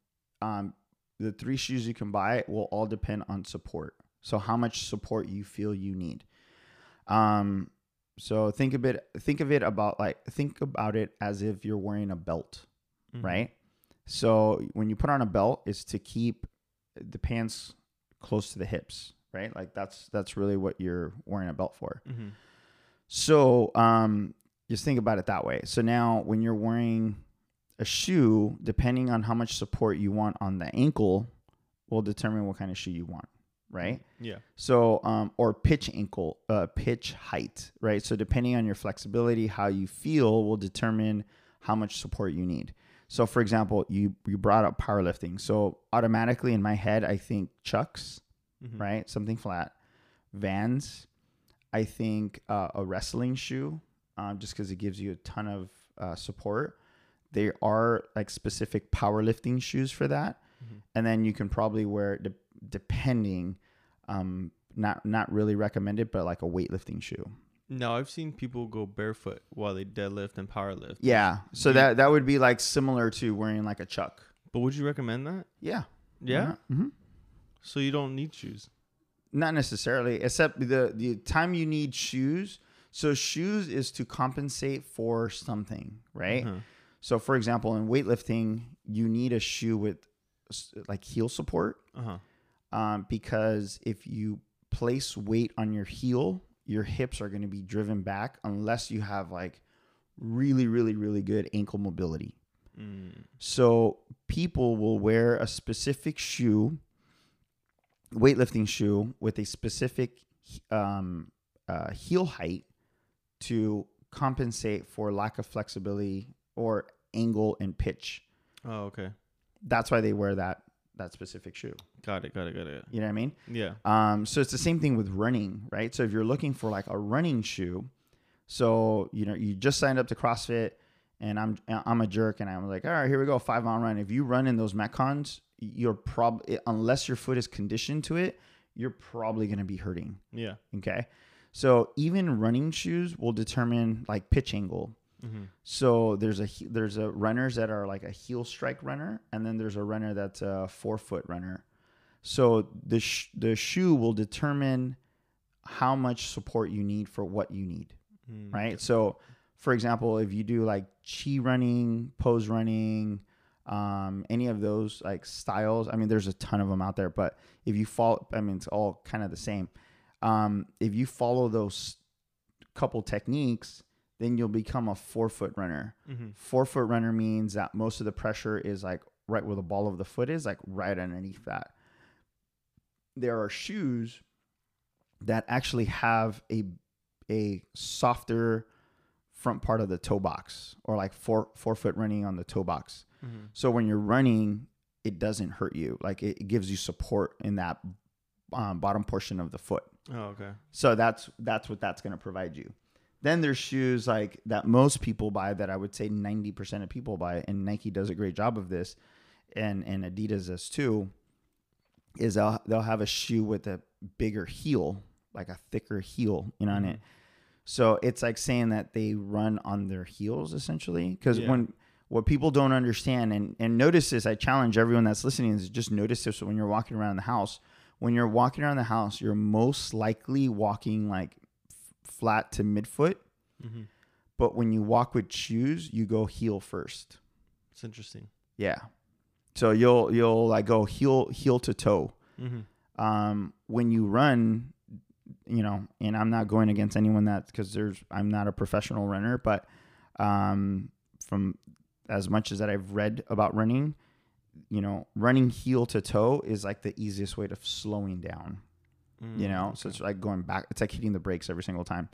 um, 0.42 0.74
the 1.20 1.32
three 1.32 1.58
shoes 1.58 1.88
you 1.88 1.94
can 1.94 2.12
buy 2.12 2.44
will 2.48 2.64
all 2.72 2.86
depend 2.86 3.24
on 3.28 3.44
support. 3.46 3.96
So 4.22 4.38
how 4.38 4.56
much 4.58 4.86
support 4.86 5.28
you 5.28 5.44
feel 5.44 5.74
you 5.74 5.96
need. 5.96 6.24
Um, 7.08 7.70
so 8.18 8.52
think 8.52 8.74
a 8.74 8.80
bit. 8.80 9.08
Think 9.20 9.40
of 9.40 9.52
it 9.52 9.64
about 9.64 10.00
like 10.00 10.24
think 10.26 10.62
about 10.62 10.96
it 10.96 11.12
as 11.22 11.42
if 11.42 11.64
you're 11.66 11.78
wearing 11.78 12.12
a 12.12 12.16
belt. 12.16 12.66
Mhm. 13.16 13.24
right? 13.24 13.52
So 14.06 14.62
when 14.74 14.90
you 14.90 14.96
put 14.96 15.10
on 15.10 15.22
a 15.22 15.26
belt, 15.26 15.62
it's 15.66 15.84
to 15.86 16.00
keep 16.00 16.46
the 17.00 17.18
pants 17.20 17.74
close 18.20 18.52
to 18.54 18.60
the 18.60 18.66
hips, 18.66 19.14
right? 19.34 19.56
Like 19.56 19.74
that's 19.74 20.10
that's 20.12 20.36
really 20.38 20.58
what 20.58 20.80
you're 20.80 21.14
wearing 21.26 21.50
a 21.50 21.54
belt 21.54 21.76
for. 21.76 22.02
Mhm. 22.08 22.32
So 23.08 23.72
um, 23.76 24.34
just 24.70 24.84
think 24.86 25.00
about 25.00 25.18
it 25.18 25.26
that 25.28 25.46
way. 25.46 25.62
So 25.64 25.82
now 25.82 26.22
when 26.26 26.42
you're 26.42 26.54
wearing 26.56 27.18
a 27.80 27.86
shoe, 27.86 28.58
depending 28.62 29.10
on 29.10 29.24
how 29.24 29.34
much 29.34 29.58
support 29.58 29.98
you 29.98 30.12
want 30.12 30.38
on 30.42 30.60
the 30.60 30.74
ankle, 30.76 31.28
will 31.90 32.02
determine 32.04 32.46
what 32.46 32.58
kind 32.58 32.70
of 32.70 32.78
shoe 32.78 32.92
you 32.92 33.06
want, 33.06 33.28
right? 33.72 34.02
Yeah. 34.20 34.36
So, 34.56 35.02
um, 35.04 35.32
or 35.38 35.54
pitch 35.54 35.90
ankle, 35.94 36.38
uh, 36.50 36.68
pitch 36.76 37.14
height, 37.14 37.72
right? 37.82 38.04
So, 38.04 38.16
depending 38.16 38.56
on 38.56 38.66
your 38.66 38.76
flexibility, 38.76 39.48
how 39.48 39.68
you 39.68 39.88
feel 39.88 40.44
will 40.44 40.58
determine 40.58 41.24
how 41.62 41.74
much 41.76 41.98
support 42.00 42.34
you 42.34 42.46
need. 42.46 42.74
So, 43.08 43.26
for 43.26 43.42
example, 43.42 43.86
you 43.90 44.14
you 44.28 44.38
brought 44.38 44.66
up 44.66 44.78
powerlifting. 44.80 45.40
So, 45.42 45.80
automatically 45.92 46.54
in 46.54 46.62
my 46.62 46.76
head, 46.76 47.04
I 47.04 47.18
think 47.18 47.50
chucks, 47.64 48.22
Mhm. 48.64 48.80
right? 48.80 49.10
Something 49.10 49.36
flat, 49.38 49.72
Vans. 50.34 51.08
I 51.72 51.86
think 51.86 52.42
uh, 52.50 52.70
a 52.76 52.84
wrestling 52.84 53.36
shoe, 53.36 53.80
um, 54.18 54.38
just 54.40 54.54
because 54.54 54.70
it 54.72 54.76
gives 54.78 55.00
you 55.00 55.12
a 55.14 55.16
ton 55.16 55.48
of 55.48 55.70
uh, 55.98 56.16
support. 56.16 56.78
There 57.32 57.54
are 57.62 58.06
like 58.16 58.30
specific 58.30 58.92
powerlifting 58.92 59.62
shoes 59.62 59.92
for 59.92 60.08
that, 60.08 60.42
Mhm. 60.64 60.82
and 60.96 61.06
then 61.06 61.24
you 61.26 61.34
can 61.34 61.48
probably 61.50 61.86
wear 61.86 62.18
de- 62.18 62.34
depending. 62.68 63.58
Um, 64.08 64.52
not 64.76 65.06
not 65.06 65.32
really 65.32 65.56
recommended, 65.56 66.10
but 66.12 66.26
like 66.26 66.42
a 66.42 66.46
weightlifting 66.46 67.02
shoe. 67.02 67.30
Now 67.70 67.96
I've 67.98 68.10
seen 68.10 68.32
people 68.32 68.66
go 68.68 68.86
barefoot 68.88 69.42
while 69.50 69.76
they 69.76 69.86
deadlift 69.86 70.38
and 70.40 70.50
powerlift. 70.50 70.98
Yeah, 71.02 71.40
so 71.54 71.72
that 71.74 71.98
that 71.98 72.10
would 72.10 72.26
be 72.26 72.40
like 72.40 72.60
similar 72.60 73.10
to 73.12 73.36
wearing 73.36 73.64
like 73.64 73.80
a 73.80 73.86
chuck. 73.86 74.24
But 74.52 74.60
would 74.62 74.74
you 74.76 74.86
recommend 74.86 75.28
that? 75.28 75.46
Yeah. 75.62 75.84
Yeah. 76.22 76.56
hmm 76.68 76.88
So 77.62 77.80
you 77.80 77.92
don't 77.92 78.16
need 78.16 78.34
shoes. 78.34 78.70
not 79.32 79.54
necessarily, 79.54 80.16
except 80.24 80.60
the 80.60 80.92
the 80.96 81.16
time 81.18 81.54
you 81.54 81.66
need 81.68 81.94
shoes. 81.94 82.60
So 82.92 83.14
shoes 83.14 83.68
is 83.70 83.92
to 83.92 84.04
compensate 84.06 84.84
for 84.84 85.30
something, 85.30 86.00
right? 86.16 86.44
Uh-huh. 86.48 86.60
So 87.02 87.20
for 87.20 87.36
example, 87.36 87.76
in 87.76 87.88
weightlifting, 87.88 88.62
you 88.86 89.08
need 89.08 89.34
a 89.34 89.40
shoe 89.40 89.78
with 89.78 90.08
like 90.88 91.04
heel 91.04 91.30
support 91.30 91.78
Uh-huh. 91.96 92.18
um, 92.78 93.06
because 93.10 93.80
if 93.84 94.08
you 94.08 94.40
place 94.72 95.16
weight 95.16 95.52
on 95.58 95.74
your 95.74 95.86
heel, 95.86 96.44
your 96.66 96.84
hips 96.84 97.22
are 97.22 97.30
going 97.30 97.42
to 97.42 97.48
be 97.48 97.62
driven 97.62 98.02
back 98.02 98.38
unless 98.44 98.92
you 98.92 99.02
have 99.02 99.32
like 99.32 99.62
really, 100.18 100.68
really, 100.68 100.96
really 100.96 101.22
good 101.22 101.50
ankle 101.54 101.80
mobility. 101.80 102.36
Mm. 102.80 103.24
So 103.38 104.00
people 104.28 104.78
will 104.78 105.00
wear 105.00 105.36
a 105.38 105.48
specific 105.48 106.18
shoe, 106.18 106.78
weightlifting 108.14 108.68
shoe 108.68 109.14
with 109.20 109.40
a 109.40 109.46
specific 109.46 110.20
um, 110.72 111.32
uh, 111.68 111.92
heel 111.92 112.26
height 112.26 112.66
to 113.42 113.86
compensate 114.12 114.88
for 114.88 115.12
lack 115.12 115.38
of 115.38 115.46
flexibility 115.46 116.28
or 116.60 116.88
angle 117.14 117.56
and 117.62 117.76
pitch. 117.78 118.22
Oh, 118.66 118.84
okay. 118.86 119.10
That's 119.66 119.90
why 119.90 120.02
they 120.02 120.14
wear 120.14 120.36
that 120.36 120.62
that 120.98 121.14
specific 121.14 121.56
shoe. 121.56 121.74
Got 122.06 122.26
it. 122.26 122.34
Got 122.34 122.48
it. 122.48 122.56
Got 122.56 122.68
it. 122.68 122.84
You 122.92 123.00
know 123.00 123.06
what 123.08 123.12
I 123.12 123.14
mean? 123.14 123.32
Yeah. 123.50 123.76
Um, 123.86 124.26
so 124.26 124.42
it's 124.42 124.52
the 124.52 124.58
same 124.58 124.82
thing 124.82 124.98
with 124.98 125.08
running, 125.10 125.62
right? 125.72 125.96
So 125.96 126.04
if 126.04 126.12
you're 126.12 126.26
looking 126.26 126.54
for 126.54 126.70
like 126.70 126.88
a 126.88 126.98
running 126.98 127.42
shoe, 127.42 127.86
so 128.48 129.10
you 129.14 129.26
know 129.26 129.34
you 129.34 129.56
just 129.56 129.80
signed 129.80 129.98
up 129.98 130.08
to 130.08 130.16
CrossFit, 130.16 130.72
and 131.22 131.40
I'm 131.40 131.58
I'm 131.70 132.02
a 132.02 132.08
jerk, 132.08 132.42
and 132.42 132.50
I'm 132.50 132.68
like, 132.68 132.84
all 132.86 132.92
right, 132.92 133.08
here 133.08 133.20
we 133.20 133.26
go, 133.26 133.40
five 133.40 133.64
mile 133.64 133.80
run. 133.80 133.98
If 133.98 134.12
you 134.12 134.26
run 134.26 134.46
in 134.46 134.58
those 134.58 134.74
metcons, 134.74 135.40
you're 135.60 135.94
probably 135.94 136.60
unless 136.68 137.08
your 137.08 137.16
foot 137.16 137.38
is 137.38 137.48
conditioned 137.48 138.04
to 138.06 138.18
it, 138.18 138.38
you're 138.76 138.90
probably 138.90 139.48
gonna 139.48 139.64
be 139.64 139.78
hurting. 139.78 140.20
Yeah. 140.34 140.56
Okay, 140.78 141.08
so 141.54 141.92
even 141.96 142.40
running 142.40 142.72
shoes 142.72 143.18
will 143.18 143.34
determine 143.34 144.06
like 144.10 144.30
pitch 144.30 144.54
angle. 144.54 144.96
Mm-hmm. 145.26 145.44
So 145.64 146.16
there's 146.16 146.40
a 146.40 146.48
there's 146.70 146.98
a 146.98 147.10
runners 147.10 147.56
that 147.56 147.70
are 147.70 147.86
like 147.88 148.04
a 148.04 148.12
heel 148.12 148.44
strike 148.44 148.82
runner, 148.84 149.22
and 149.34 149.46
then 149.46 149.58
there's 149.58 149.76
a 149.76 149.84
runner 149.84 150.14
that's 150.14 150.42
a 150.42 150.68
forefoot 150.70 151.26
runner. 151.28 151.66
So 152.22 152.70
the 152.86 153.00
sh- 153.00 153.30
the 153.38 153.56
shoe 153.56 153.96
will 153.96 154.14
determine 154.14 154.96
how 155.66 155.96
much 155.96 156.28
support 156.28 156.70
you 156.72 156.84
need 156.84 157.08
for 157.10 157.24
what 157.26 157.52
you 157.52 157.66
need, 157.66 157.94
Mm. 158.32 158.54
right? 158.54 158.80
So, 158.80 159.20
for 159.56 159.74
example, 159.74 160.18
if 160.20 160.34
you 160.34 160.44
do 160.44 160.64
like 160.64 160.86
chi 161.04 161.38
running, 161.40 162.12
pose 162.18 162.48
running, 162.48 163.20
um, 163.66 164.26
any 164.30 164.48
of 164.48 164.62
those 164.62 165.02
like 165.06 165.26
styles, 165.26 165.88
I 165.88 165.96
mean, 165.96 166.08
there's 166.08 166.28
a 166.28 166.34
ton 166.34 166.60
of 166.62 166.70
them 166.70 166.82
out 166.82 166.96
there. 166.96 167.10
But 167.10 167.38
if 167.66 167.76
you 167.76 167.86
follow, 167.86 168.26
I 168.34 168.42
mean, 168.42 168.56
it's 168.58 168.68
all 168.68 169.02
kind 169.06 169.24
of 169.24 169.30
the 169.32 169.38
same. 169.38 169.70
Um, 170.22 170.66
if 170.80 170.96
you 170.96 171.06
follow 171.06 171.50
those 171.50 171.98
couple 172.74 173.02
techniques, 173.02 173.84
then 174.20 174.38
you'll 174.38 174.48
become 174.48 174.88
a 174.88 174.96
forefoot 174.96 175.54
runner. 175.56 175.96
Mm-hmm. 176.10 176.30
Forefoot 176.36 176.82
runner 176.82 177.12
means 177.12 177.54
that 177.54 177.74
most 177.74 178.00
of 178.02 178.06
the 178.06 178.12
pressure 178.12 178.58
is 178.58 178.84
like 178.84 179.02
right 179.28 179.44
where 179.44 179.56
the 179.56 179.62
ball 179.62 179.88
of 179.88 179.98
the 179.98 180.06
foot 180.06 180.30
is, 180.30 180.46
like 180.46 180.60
right 180.68 180.98
underneath 180.98 181.46
that. 181.46 181.72
There 183.16 183.42
are 183.42 183.50
shoes 183.50 184.22
that 185.22 185.46
actually 185.48 185.86
have 185.86 186.42
a 186.52 186.66
a 187.30 187.62
softer 187.76 188.66
front 189.34 189.62
part 189.62 189.80
of 189.80 189.88
the 189.88 189.98
toe 189.98 190.20
box 190.20 190.76
or 190.84 190.98
like 190.98 191.14
four 191.14 191.48
forefoot 191.56 191.96
running 191.96 192.26
on 192.26 192.36
the 192.36 192.44
toe 192.44 192.64
box. 192.64 193.06
Mm-hmm. 193.26 193.46
So 193.54 193.72
when 193.72 193.88
you're 193.88 193.98
running, 193.98 194.68
it 195.04 195.18
doesn't 195.20 195.52
hurt 195.52 195.76
you. 195.76 195.98
Like 196.02 196.24
it, 196.24 196.40
it 196.42 196.48
gives 196.48 196.70
you 196.70 196.78
support 196.78 197.36
in 197.44 197.56
that 197.56 197.78
um, 198.52 198.80
bottom 198.80 199.04
portion 199.04 199.40
of 199.40 199.52
the 199.52 199.58
foot. 199.58 199.84
Oh, 200.14 200.34
okay. 200.34 200.50
So 200.72 200.96
that's 200.96 201.30
that's 201.40 201.70
what 201.70 201.80
that's 201.80 202.02
going 202.02 202.12
to 202.12 202.18
provide 202.18 202.58
you. 202.58 202.74
Then 203.22 203.42
there's 203.42 203.58
shoes 203.58 204.08
like 204.08 204.40
that 204.46 204.66
most 204.66 205.02
people 205.02 205.30
buy 205.32 205.54
that 205.54 205.70
I 205.70 205.76
would 205.76 205.94
say 205.94 206.10
90% 206.10 206.84
of 206.84 206.90
people 206.90 207.18
buy 207.18 207.44
and 207.48 207.66
Nike 207.66 207.92
does 207.92 208.10
a 208.10 208.16
great 208.16 208.34
job 208.36 208.58
of 208.58 208.70
this 208.70 208.96
and 209.56 209.86
and 209.86 210.04
Adidas 210.04 210.48
does 210.48 210.70
too 210.70 211.10
is 212.18 212.36
they'll, 212.36 212.62
they'll 212.66 212.82
have 212.82 213.02
a 213.02 213.06
shoe 213.06 213.44
with 213.44 213.68
a 213.68 213.80
bigger 214.18 214.46
heel, 214.46 215.04
like 215.34 215.50
a 215.50 215.58
thicker 215.72 216.00
heel, 216.00 216.52
you 216.60 216.66
know, 216.66 216.74
on 216.74 216.86
it. 216.86 216.96
Mm-hmm. 216.98 217.04
So 217.66 218.00
it's 218.02 218.24
like 218.24 218.38
saying 218.38 218.70
that 218.70 218.94
they 218.94 219.14
run 219.14 219.60
on 219.64 219.88
their 219.88 220.06
heels 220.06 220.54
essentially 220.54 221.16
cuz 221.22 221.40
Yeah. 221.40 221.50
when 221.50 221.74
what 222.08 222.26
people 222.26 222.52
don't 222.52 222.72
understand 222.72 223.34
and 223.34 223.56
and 223.60 223.78
notice 223.78 224.10
this 224.10 224.26
I 224.26 224.36
challenge 224.36 224.78
everyone 224.78 225.04
that's 225.04 225.24
listening 225.24 225.54
is 225.54 225.70
just 225.70 225.92
notice 225.92 226.24
this 226.24 226.42
when 226.42 226.56
you're 226.56 226.68
walking 226.68 226.98
around 226.98 227.18
the 227.18 227.24
house 227.24 227.60
when 228.00 228.14
you're 228.14 228.28
walking 228.28 228.64
around 228.64 228.78
the 228.78 228.84
house, 228.84 229.22
you're 229.22 229.36
most 229.36 229.94
likely 229.94 230.48
walking 230.50 231.10
like 231.10 231.36
flat 232.20 232.52
to 232.54 232.64
midfoot. 232.64 233.16
Mm-hmm. 233.66 233.84
But 234.38 234.56
when 234.56 234.72
you 234.72 234.82
walk 234.82 235.14
with 235.14 235.32
shoes, 235.32 235.90
you 235.92 236.06
go 236.06 236.26
heel 236.26 236.60
first. 236.60 237.18
It's 237.72 237.84
interesting. 237.84 238.28
Yeah. 238.58 238.78
So 239.56 239.72
you'll 239.72 240.14
you'll 240.14 240.48
like 240.48 240.66
go 240.66 240.86
heel 240.86 241.28
heel 241.30 241.60
to 241.60 241.74
toe. 241.74 242.14
Mm-hmm. 242.42 243.04
Um, 243.04 243.54
when 243.68 243.92
you 243.92 244.06
run, 244.06 244.74
you 245.46 245.64
know, 245.64 245.88
and 246.00 246.16
I'm 246.16 246.30
not 246.30 246.48
going 246.48 246.70
against 246.70 246.96
anyone 246.96 247.26
that 247.26 247.48
because 247.48 247.74
there's 247.74 247.98
I'm 248.12 248.30
not 248.30 248.48
a 248.48 248.52
professional 248.52 249.08
runner, 249.08 249.38
but 249.38 249.66
um, 250.20 250.90
from 251.26 251.58
as 252.10 252.30
much 252.30 252.52
as 252.52 252.60
that 252.60 252.70
I've 252.70 252.92
read 252.92 253.24
about 253.28 253.56
running, 253.56 253.96
you 254.70 254.82
know, 254.82 255.08
running 255.16 255.50
heel 255.50 255.86
to 255.88 256.02
toe 256.02 256.42
is 256.46 256.64
like 256.64 256.82
the 256.82 256.94
easiest 257.02 257.38
way 257.38 257.48
to 257.48 257.58
slowing 257.62 258.22
down. 258.22 258.62
Mm, 259.24 259.40
you 259.40 259.48
know 259.50 259.74
so 259.76 259.90
it's 259.90 260.00
like 260.00 260.20
going 260.22 260.42
back 260.44 260.66
it's 260.72 260.80
like 260.82 260.92
hitting 260.92 261.12
the 261.14 261.20
brakes 261.20 261.50
every 261.50 261.64
single 261.64 261.84
time 261.84 262.08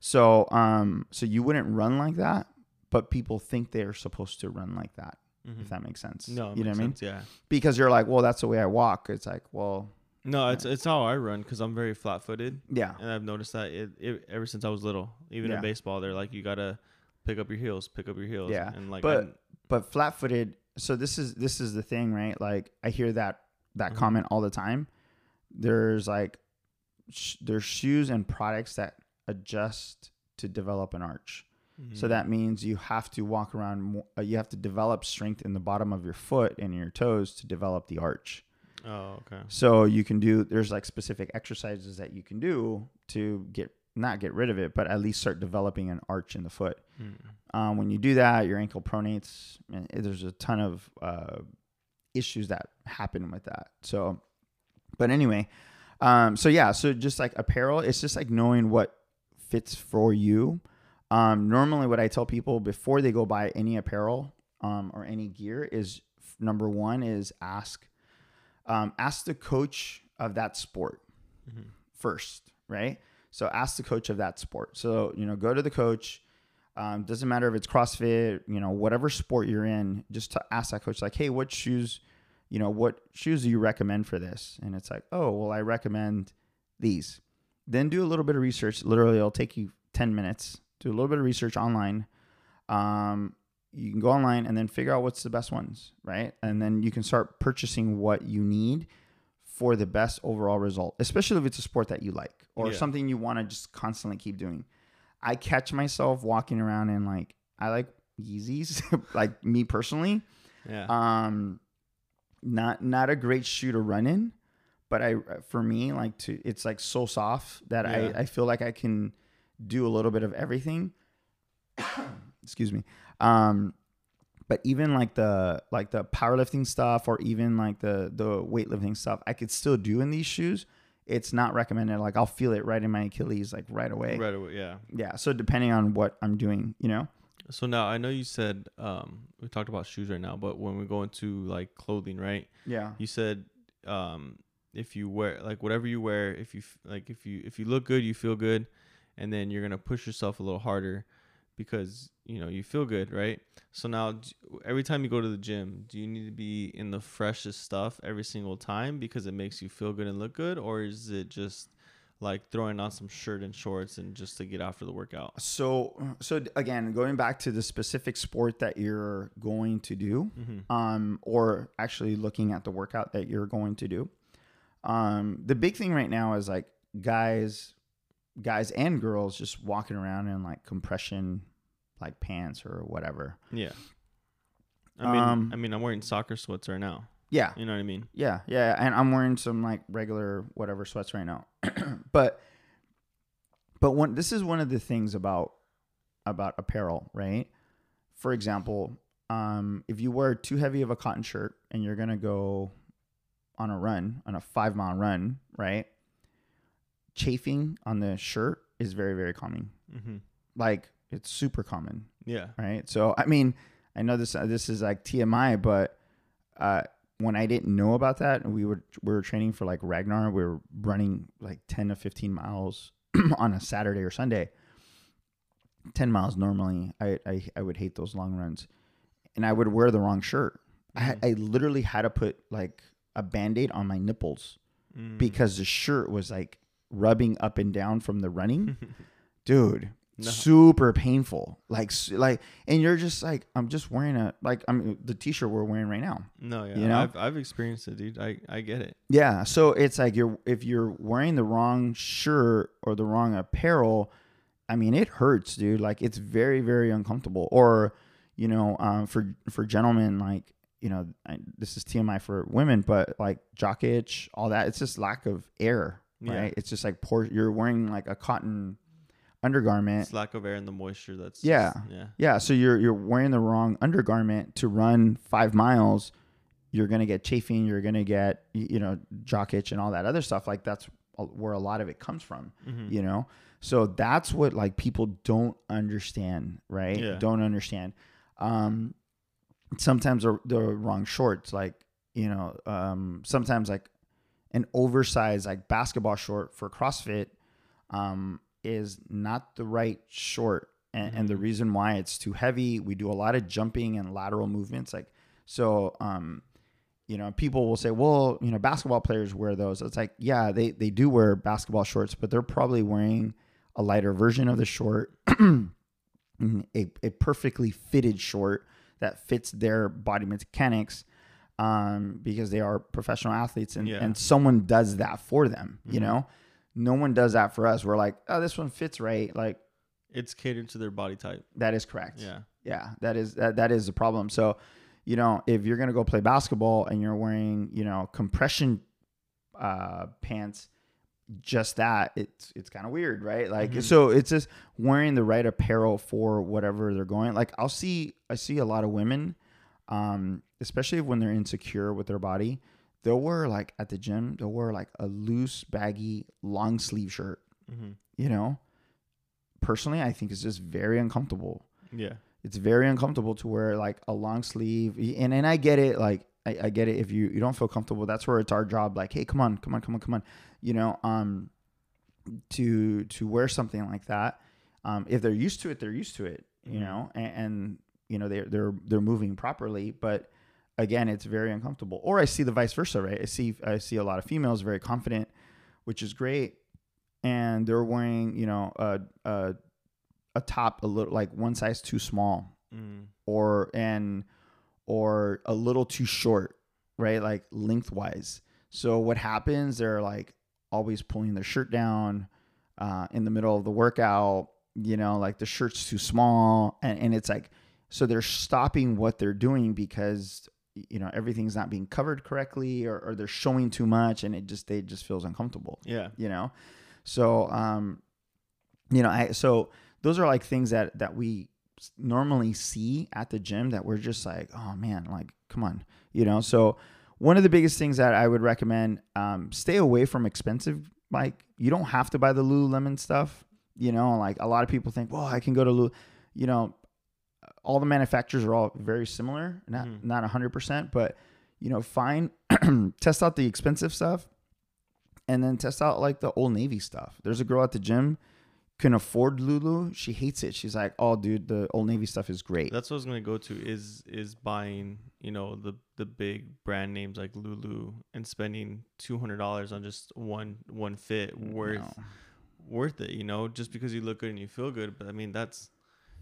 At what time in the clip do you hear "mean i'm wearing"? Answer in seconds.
185.56-186.02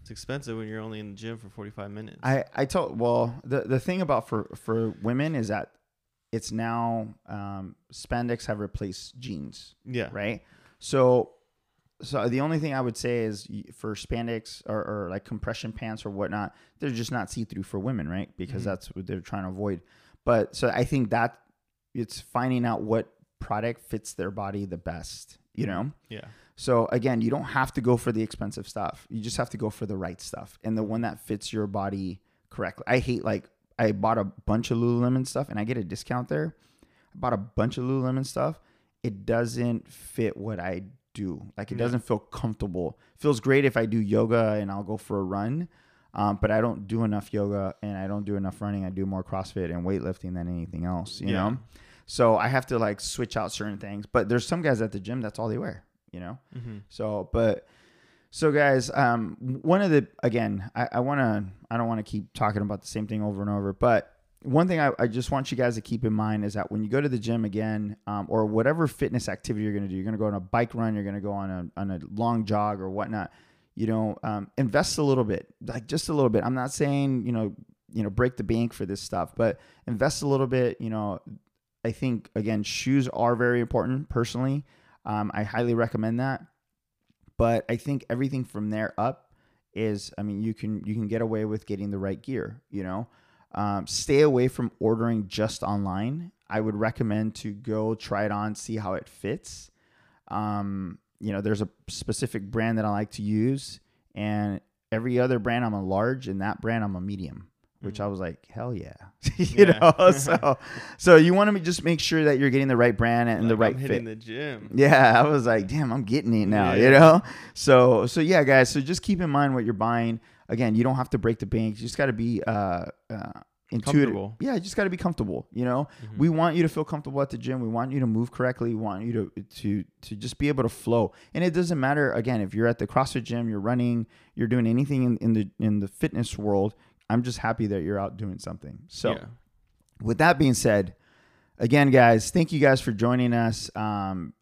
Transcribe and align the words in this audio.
it's 0.07 0.11
expensive 0.13 0.57
when 0.57 0.69
you're 0.69 0.81
only 0.81 1.01
in 1.01 1.11
the 1.11 1.17
gym 1.17 1.37
for 1.37 1.49
forty 1.49 1.71
five 1.71 1.91
minutes. 1.91 2.21
I 2.23 2.45
I 2.55 2.65
told 2.65 3.01
well 3.01 3.35
the 3.43 3.63
the 3.63 3.81
thing 3.81 4.03
about 4.03 4.29
for 4.29 4.49
for 4.55 4.91
women 5.03 5.35
is 5.35 5.49
that 5.49 5.73
it's 6.31 6.53
now 6.53 7.09
um, 7.29 7.75
spandex 7.93 8.47
have 8.47 8.61
replaced 8.61 9.19
jeans, 9.19 9.75
yeah. 9.85 10.09
right? 10.13 10.43
So 10.79 11.33
so 12.03 12.29
the 12.29 12.41
only 12.41 12.61
thing 12.61 12.73
I 12.73 12.81
would 12.81 12.97
say 12.97 13.25
is 13.25 13.49
for 13.75 13.97
spandex 13.97 14.63
or, 14.67 14.77
or 14.85 15.09
like 15.11 15.25
compression 15.25 15.73
pants 15.73 16.07
or 16.07 16.11
whatnot, 16.11 16.55
they're 16.79 16.91
just 16.91 17.11
not 17.11 17.29
see 17.29 17.43
through 17.45 17.65
for 17.65 17.81
women, 17.81 18.09
right? 18.09 18.31
Because 18.37 18.63
Mhm. 18.63 18.67
that's 18.67 18.87
what 18.95 19.07
they're 19.09 19.21
trying 19.21 19.43
to 19.43 19.49
avoid. 19.49 19.81
But 20.25 20.55
so 20.55 20.69
I 20.69 20.85
think 20.85 21.11
that 21.11 21.37
it's 21.95 22.21
finding 22.21 22.65
out 22.65 22.83
what 22.83 23.13
product 23.41 23.81
fits 23.81 24.13
their 24.13 24.31
body 24.31 24.67
the 24.67 24.77
best, 24.77 25.39
you 25.55 25.67
know? 25.67 25.91
Yeah. 26.09 26.27
So 26.57 26.89
again, 26.91 27.21
you 27.21 27.31
don't 27.31 27.45
have 27.45 27.73
to 27.75 27.81
go 27.81 27.97
for 27.97 28.13
the 28.13 28.23
expensive 28.23 28.67
stuff. 28.69 29.07
You 29.11 29.21
just 29.21 29.37
have 29.37 29.51
to 29.51 29.57
go 29.57 29.69
for 29.71 29.85
the 29.87 29.97
right 29.97 30.21
stuff 30.21 30.59
and 30.65 30.77
the 30.77 30.83
one 30.83 31.03
that 31.03 31.21
fits 31.21 31.53
your 31.53 31.67
body 31.67 32.21
correctly. 32.51 32.85
I 32.87 32.99
hate 32.99 33.25
like 33.25 33.51
I 33.79 33.93
bought 33.93 34.17
a 34.17 34.25
bunch 34.25 34.71
of 34.71 34.79
Lululemon 34.79 35.27
stuff 35.27 35.51
and 35.51 35.59
I 35.59 35.65
get 35.65 35.77
a 35.77 35.85
discount 35.85 36.29
there. 36.29 36.57
I 36.83 37.19
bought 37.19 37.35
a 37.35 37.37
bunch 37.37 37.77
of 37.77 37.85
Lululemon 37.85 38.25
stuff. 38.25 38.59
It 39.03 39.27
doesn't 39.27 39.87
fit 39.93 40.37
what 40.37 40.59
I 40.59 40.85
do. 41.13 41.45
Like 41.59 41.73
it 41.73 41.75
Yeah. 41.79 41.85
doesn't 41.85 42.05
feel 42.05 42.19
comfortable. 42.19 42.99
feels 43.19 43.41
great 43.41 43.65
if 43.65 43.77
I 43.79 43.87
do 43.87 43.99
yoga 43.99 44.53
and 44.61 44.71
I'll 44.71 44.83
go 44.83 44.97
for 44.99 45.19
a 45.19 45.25
run. 45.25 45.69
Um, 46.15 46.39
but 46.41 46.51
I 46.51 46.61
don't 46.63 46.87
do 46.87 47.05
enough 47.05 47.33
yoga 47.35 47.75
and 47.83 47.97
I 47.97 48.07
don't 48.07 48.25
do 48.25 48.37
enough 48.37 48.61
running. 48.63 48.85
I 48.87 48.91
do 48.91 49.05
more 49.07 49.23
CrossFit 49.25 49.71
and 49.71 49.85
weightlifting 49.87 50.35
than 50.35 50.49
anything 50.49 50.85
else, 50.87 51.21
you 51.21 51.29
Yeah. 51.29 51.51
know? 51.51 51.59
So 52.07 52.37
I 52.39 52.49
have 52.49 52.65
to 52.67 52.79
like 52.79 53.01
switch 53.01 53.37
out 53.37 53.53
certain 53.53 53.77
things. 53.79 54.07
But 54.07 54.29
there's 54.31 54.47
some 54.47 54.63
guys 54.63 54.81
at 54.81 54.93
the 54.93 55.01
gym 55.01 55.21
that's 55.21 55.39
all 55.39 55.49
they 55.49 55.59
wear, 55.59 55.85
you 56.17 56.21
know? 56.21 56.39
Mm-hmm. 56.57 56.79
So, 56.89 57.29
but 57.31 57.69
so 58.31 58.51
guys, 58.51 58.91
um, 58.95 59.37
one 59.61 59.83
of 59.83 59.91
the 59.91 60.07
again, 60.23 60.71
I, 60.75 60.89
I 60.93 61.01
want 61.01 61.21
to, 61.21 61.45
I 61.71 61.77
don't 61.77 61.89
want 61.89 62.05
to 62.05 62.11
keep 62.11 62.33
talking 62.33 62.63
about 62.63 62.81
the 62.81 62.89
same 62.89 63.07
thing 63.07 63.23
over 63.23 63.43
and 63.43 63.51
over, 63.51 63.75
but 63.75 64.17
one 64.47 64.69
thing 64.69 64.81
I, 64.81 64.93
I 64.99 65.09
just 65.09 65.31
want 65.31 65.51
you 65.51 65.57
guys 65.57 65.75
to 65.75 65.81
keep 65.81 66.05
in 66.05 66.13
mind 66.13 66.45
is 66.45 66.55
that 66.55 66.71
when 66.71 66.83
you 66.83 66.89
go 66.89 67.01
to 67.01 67.09
the 67.09 67.19
gym 67.19 67.45
again, 67.45 67.97
um, 68.07 68.27
or 68.31 68.47
whatever 68.47 68.87
fitness 68.87 69.29
activity 69.29 69.65
you're 69.65 69.73
going 69.73 69.83
to 69.83 69.89
do, 69.89 69.97
you're 69.97 70.05
going 70.05 70.15
to 70.15 70.19
go 70.19 70.27
on 70.27 70.35
a 70.35 70.41
bike 70.41 70.75
run, 70.75 70.95
you're 70.95 71.03
going 71.03 71.17
to 71.17 71.21
go 71.21 71.33
on 71.33 71.51
a 71.51 71.81
on 71.81 71.91
a 71.91 72.01
long 72.15 72.45
jog 72.45 72.81
or 72.81 72.89
whatnot. 72.89 73.33
You 73.75 73.89
know, 73.89 74.17
um, 74.23 74.51
invest 74.57 74.97
a 74.99 75.03
little 75.03 75.25
bit, 75.25 75.53
like 75.67 75.87
just 75.87 76.09
a 76.09 76.15
little 76.15 76.31
bit. 76.31 76.45
I'm 76.45 76.55
not 76.55 76.73
saying 76.73 77.27
you 77.27 77.33
know, 77.33 77.55
you 77.93 78.03
know, 78.03 78.11
break 78.11 78.37
the 78.37 78.45
bank 78.45 78.73
for 78.73 78.87
this 78.87 79.01
stuff, 79.01 79.35
but 79.37 79.59
invest 79.87 80.23
a 80.23 80.27
little 80.27 80.47
bit. 80.47 80.81
You 80.81 80.91
know, 80.91 81.21
I 81.85 81.93
think 81.93 82.31
again, 82.35 82.63
shoes 82.63 83.09
are 83.09 83.35
very 83.37 83.61
important. 83.61 84.09
Personally, 84.09 84.65
um, 85.07 85.31
I 85.33 85.45
highly 85.45 85.75
recommend 85.75 86.21
that. 86.21 86.43
But 87.39 87.65
I 87.69 87.77
think 87.77 88.05
everything 88.11 88.45
from 88.45 88.71
there 88.71 88.93
up 88.99 89.31
is, 89.73 90.13
I 90.19 90.23
mean, 90.23 90.43
you 90.43 90.53
can 90.53 90.83
you 90.85 90.95
can 90.95 91.07
get 91.07 91.23
away 91.23 91.45
with 91.45 91.67
getting 91.67 91.91
the 91.91 91.99
right 91.99 92.21
gear. 92.21 92.61
You 92.71 92.83
know, 92.83 93.07
um, 93.55 93.87
stay 93.87 94.21
away 94.21 94.49
from 94.49 94.73
ordering 94.81 95.29
just 95.29 95.63
online. 95.63 96.33
I 96.49 96.61
would 96.61 96.75
recommend 96.75 97.35
to 97.37 97.53
go 97.53 97.95
try 97.95 98.25
it 98.25 98.33
on, 98.33 98.55
see 98.55 98.77
how 98.77 98.95
it 98.95 99.09
fits. 99.09 99.71
Um, 100.29 100.99
you 101.21 101.33
know, 101.33 101.41
there's 101.41 101.63
a 101.63 101.69
specific 101.89 102.51
brand 102.51 102.79
that 102.79 102.85
I 102.85 102.91
like 102.91 103.13
to 103.13 103.23
use, 103.23 103.81
and 104.15 104.61
every 104.91 105.19
other 105.19 105.39
brand 105.39 105.65
I'm 105.65 105.73
a 105.73 105.83
large, 105.83 106.29
and 106.29 106.41
that 106.41 106.61
brand 106.61 106.85
I'm 106.85 106.97
a 106.97 107.01
medium 107.01 107.49
which 107.87 108.01
I 108.01 108.07
was 108.09 108.21
like, 108.21 108.47
hell 108.51 108.75
yeah, 108.75 108.93
you 109.37 109.65
Yeah. 109.67 109.79
know. 109.99 110.11
So, 110.13 110.59
so 110.99 111.17
you 111.17 111.33
want 111.33 111.55
to 111.57 111.61
just 111.63 111.85
make 111.85 112.01
sure 112.01 112.25
that 112.25 112.39
you're 112.39 112.51
getting 112.51 112.69
the 112.69 112.77
right 112.77 112.97
brand 112.97 113.29
and 113.29 113.49
the 113.49 113.57
right 113.57 113.75
I'm 113.75 113.81
fit. 113.81 113.91
hitting 113.91 114.05
the 114.05 114.17
gym. 114.17 114.71
Yeah, 114.75 115.19
I 115.25 115.27
was 115.27 115.47
like, 115.47 115.69
damn, 115.69 115.93
I'm 115.93 116.03
getting 116.03 116.35
it 116.43 116.47
now, 116.47 116.75
you 116.75 116.85
Yeah. 116.85 116.99
know? 116.99 117.23
So 117.55 118.07
so 118.07 118.21
yeah, 118.21 118.45
guys, 118.45 118.69
so 118.69 118.81
just 118.81 119.03
keep 119.03 119.21
in 119.21 119.31
mind 119.31 119.55
what 119.55 119.65
you're 119.65 119.75
buying. 119.75 120.21
Again, 120.49 120.75
you 120.75 120.85
don't 120.85 120.97
have 120.97 121.11
to 121.11 121.19
break 121.19 121.39
the 121.39 121.47
bank. 121.47 121.77
You 121.77 121.83
just 121.83 121.97
got 121.97 122.07
to 122.07 122.13
be 122.13 122.43
uh, 122.47 122.87
uh 123.11 123.33
intuitive. 123.73 124.15
Comfortable. 124.15 124.37
Yeah, 124.41 124.55
you 124.55 124.61
just 124.61 124.77
got 124.77 124.85
to 124.85 124.91
be 124.91 124.97
comfortable, 124.97 125.49
you 125.53 125.65
know? 125.65 125.89
Mhm. 126.05 126.19
We 126.19 126.29
want 126.29 126.55
you 126.55 126.63
to 126.63 126.69
feel 126.69 126.85
comfortable 126.85 127.21
at 127.21 127.31
the 127.31 127.37
gym. 127.39 127.61
We 127.61 127.67
want 127.67 127.91
you 127.91 127.99
to 127.99 128.07
move 128.07 128.31
correctly. 128.31 128.69
We 128.71 128.81
want 128.81 129.05
you 129.05 129.13
to 129.35 129.43
to 129.43 129.85
to 130.03 130.15
just 130.15 130.39
be 130.39 130.47
able 130.47 130.63
to 130.63 130.69
flow. 130.69 131.13
And 131.35 131.43
it 131.43 131.53
doesn't 131.53 131.81
matter 131.81 132.13
again 132.13 132.41
if 132.41 132.55
you're 132.55 132.69
at 132.69 132.79
the 132.79 132.87
CrossFit 132.87 133.25
gym, 133.25 133.49
you're 133.49 133.59
running, 133.59 134.07
you're 134.37 134.47
doing 134.47 134.69
anything 134.69 135.03
in, 135.03 135.17
in 135.17 135.33
the 135.33 135.49
in 135.59 135.81
the 135.81 135.89
fitness 135.89 136.39
world. 136.39 136.75
I'm 137.09 137.23
just 137.23 137.39
happy 137.39 137.67
that 137.69 137.83
you're 137.83 137.99
out 137.99 138.17
doing 138.17 138.39
something. 138.39 138.79
So 138.89 139.13
yeah. 139.13 139.25
with 140.03 140.19
that 140.19 140.39
being 140.39 140.55
said, 140.55 140.95
again, 141.59 141.91
guys, 141.91 142.31
thank 142.31 142.53
you 142.53 142.61
guys 142.61 142.81
for 142.81 142.93
joining 142.93 143.33
us. 143.33 143.71
Um, 143.75 144.33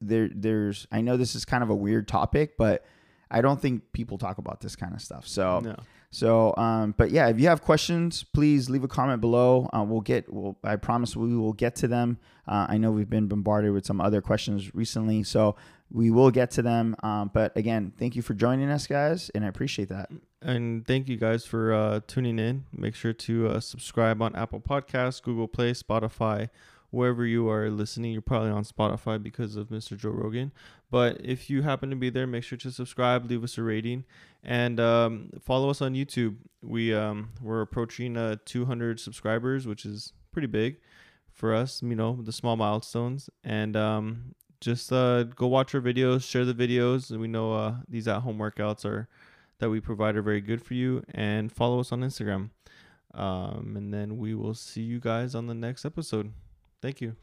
there, 0.00 0.30
there's, 0.34 0.86
I 0.92 1.00
know 1.00 1.16
this 1.16 1.34
is 1.34 1.44
kind 1.44 1.62
of 1.62 1.70
a 1.70 1.74
weird 1.74 2.06
topic, 2.06 2.56
but 2.56 2.84
I 3.30 3.40
don't 3.40 3.60
think 3.60 3.92
people 3.92 4.16
talk 4.16 4.38
about 4.38 4.60
this 4.60 4.76
kind 4.76 4.94
of 4.94 5.02
stuff. 5.02 5.26
So, 5.26 5.60
no. 5.60 5.76
so, 6.10 6.54
um, 6.56 6.94
but 6.96 7.10
yeah, 7.10 7.28
if 7.28 7.38
you 7.40 7.48
have 7.48 7.62
questions, 7.62 8.22
please 8.22 8.70
leave 8.70 8.84
a 8.84 8.88
comment 8.88 9.20
below. 9.20 9.68
Uh, 9.72 9.84
we'll 9.86 10.00
get, 10.00 10.32
we'll, 10.32 10.56
I 10.64 10.76
promise 10.76 11.16
we 11.16 11.36
will 11.36 11.52
get 11.52 11.74
to 11.76 11.88
them. 11.88 12.18
Uh, 12.46 12.66
I 12.68 12.78
know 12.78 12.90
we've 12.90 13.10
been 13.10 13.26
bombarded 13.26 13.72
with 13.72 13.84
some 13.84 14.00
other 14.00 14.22
questions 14.22 14.74
recently, 14.74 15.24
so 15.24 15.56
we 15.90 16.10
will 16.10 16.30
get 16.30 16.50
to 16.52 16.62
them. 16.62 16.96
Um, 17.02 17.30
but 17.32 17.56
again, 17.56 17.92
thank 17.98 18.16
you 18.16 18.22
for 18.22 18.34
joining 18.34 18.70
us, 18.70 18.86
guys, 18.86 19.30
and 19.34 19.44
I 19.44 19.48
appreciate 19.48 19.88
that. 19.88 20.10
And 20.40 20.86
thank 20.86 21.08
you 21.08 21.16
guys 21.16 21.44
for 21.44 21.72
uh, 21.72 22.00
tuning 22.06 22.38
in. 22.38 22.64
Make 22.72 22.94
sure 22.94 23.12
to 23.12 23.48
uh, 23.48 23.60
subscribe 23.60 24.22
on 24.22 24.36
Apple 24.36 24.60
Podcasts, 24.60 25.22
Google 25.22 25.48
Play, 25.48 25.72
Spotify, 25.72 26.48
wherever 26.90 27.26
you 27.26 27.48
are 27.48 27.70
listening. 27.70 28.12
You're 28.12 28.22
probably 28.22 28.50
on 28.50 28.64
Spotify 28.64 29.20
because 29.22 29.56
of 29.56 29.68
Mr. 29.68 29.96
Joe 29.96 30.10
Rogan. 30.10 30.52
But 30.90 31.20
if 31.24 31.50
you 31.50 31.62
happen 31.62 31.90
to 31.90 31.96
be 31.96 32.10
there, 32.10 32.26
make 32.26 32.44
sure 32.44 32.58
to 32.58 32.70
subscribe, 32.70 33.28
leave 33.28 33.42
us 33.42 33.58
a 33.58 33.62
rating, 33.62 34.04
and 34.42 34.78
um, 34.78 35.30
follow 35.40 35.70
us 35.70 35.82
on 35.82 35.94
YouTube. 35.94 36.36
We 36.62 36.94
um, 36.94 37.30
we're 37.42 37.60
approaching 37.60 38.16
uh, 38.16 38.36
200 38.44 39.00
subscribers, 39.00 39.66
which 39.66 39.84
is 39.84 40.12
pretty 40.32 40.46
big 40.48 40.78
for 41.32 41.54
us. 41.54 41.82
You 41.82 41.96
know, 41.96 42.20
the 42.22 42.32
small 42.32 42.56
milestones, 42.56 43.28
and 43.44 43.76
um, 43.76 44.34
just 44.60 44.92
uh, 44.92 45.24
go 45.24 45.46
watch 45.46 45.74
our 45.74 45.80
videos, 45.80 46.28
share 46.28 46.44
the 46.44 46.54
videos. 46.54 47.16
We 47.16 47.28
know 47.28 47.54
uh, 47.54 47.74
these 47.88 48.08
at-home 48.08 48.38
workouts 48.38 48.84
are 48.84 49.08
that 49.58 49.70
we 49.70 49.80
provide 49.80 50.16
are 50.16 50.22
very 50.22 50.40
good 50.40 50.62
for 50.62 50.74
you 50.74 51.02
and 51.12 51.50
follow 51.50 51.80
us 51.80 51.92
on 51.92 52.00
Instagram. 52.00 52.50
Um, 53.14 53.74
and 53.76 53.92
then 53.92 54.18
we 54.18 54.34
will 54.34 54.54
see 54.54 54.82
you 54.82 55.00
guys 55.00 55.34
on 55.34 55.46
the 55.46 55.54
next 55.54 55.84
episode. 55.84 56.32
Thank 56.80 57.00
you. 57.00 57.16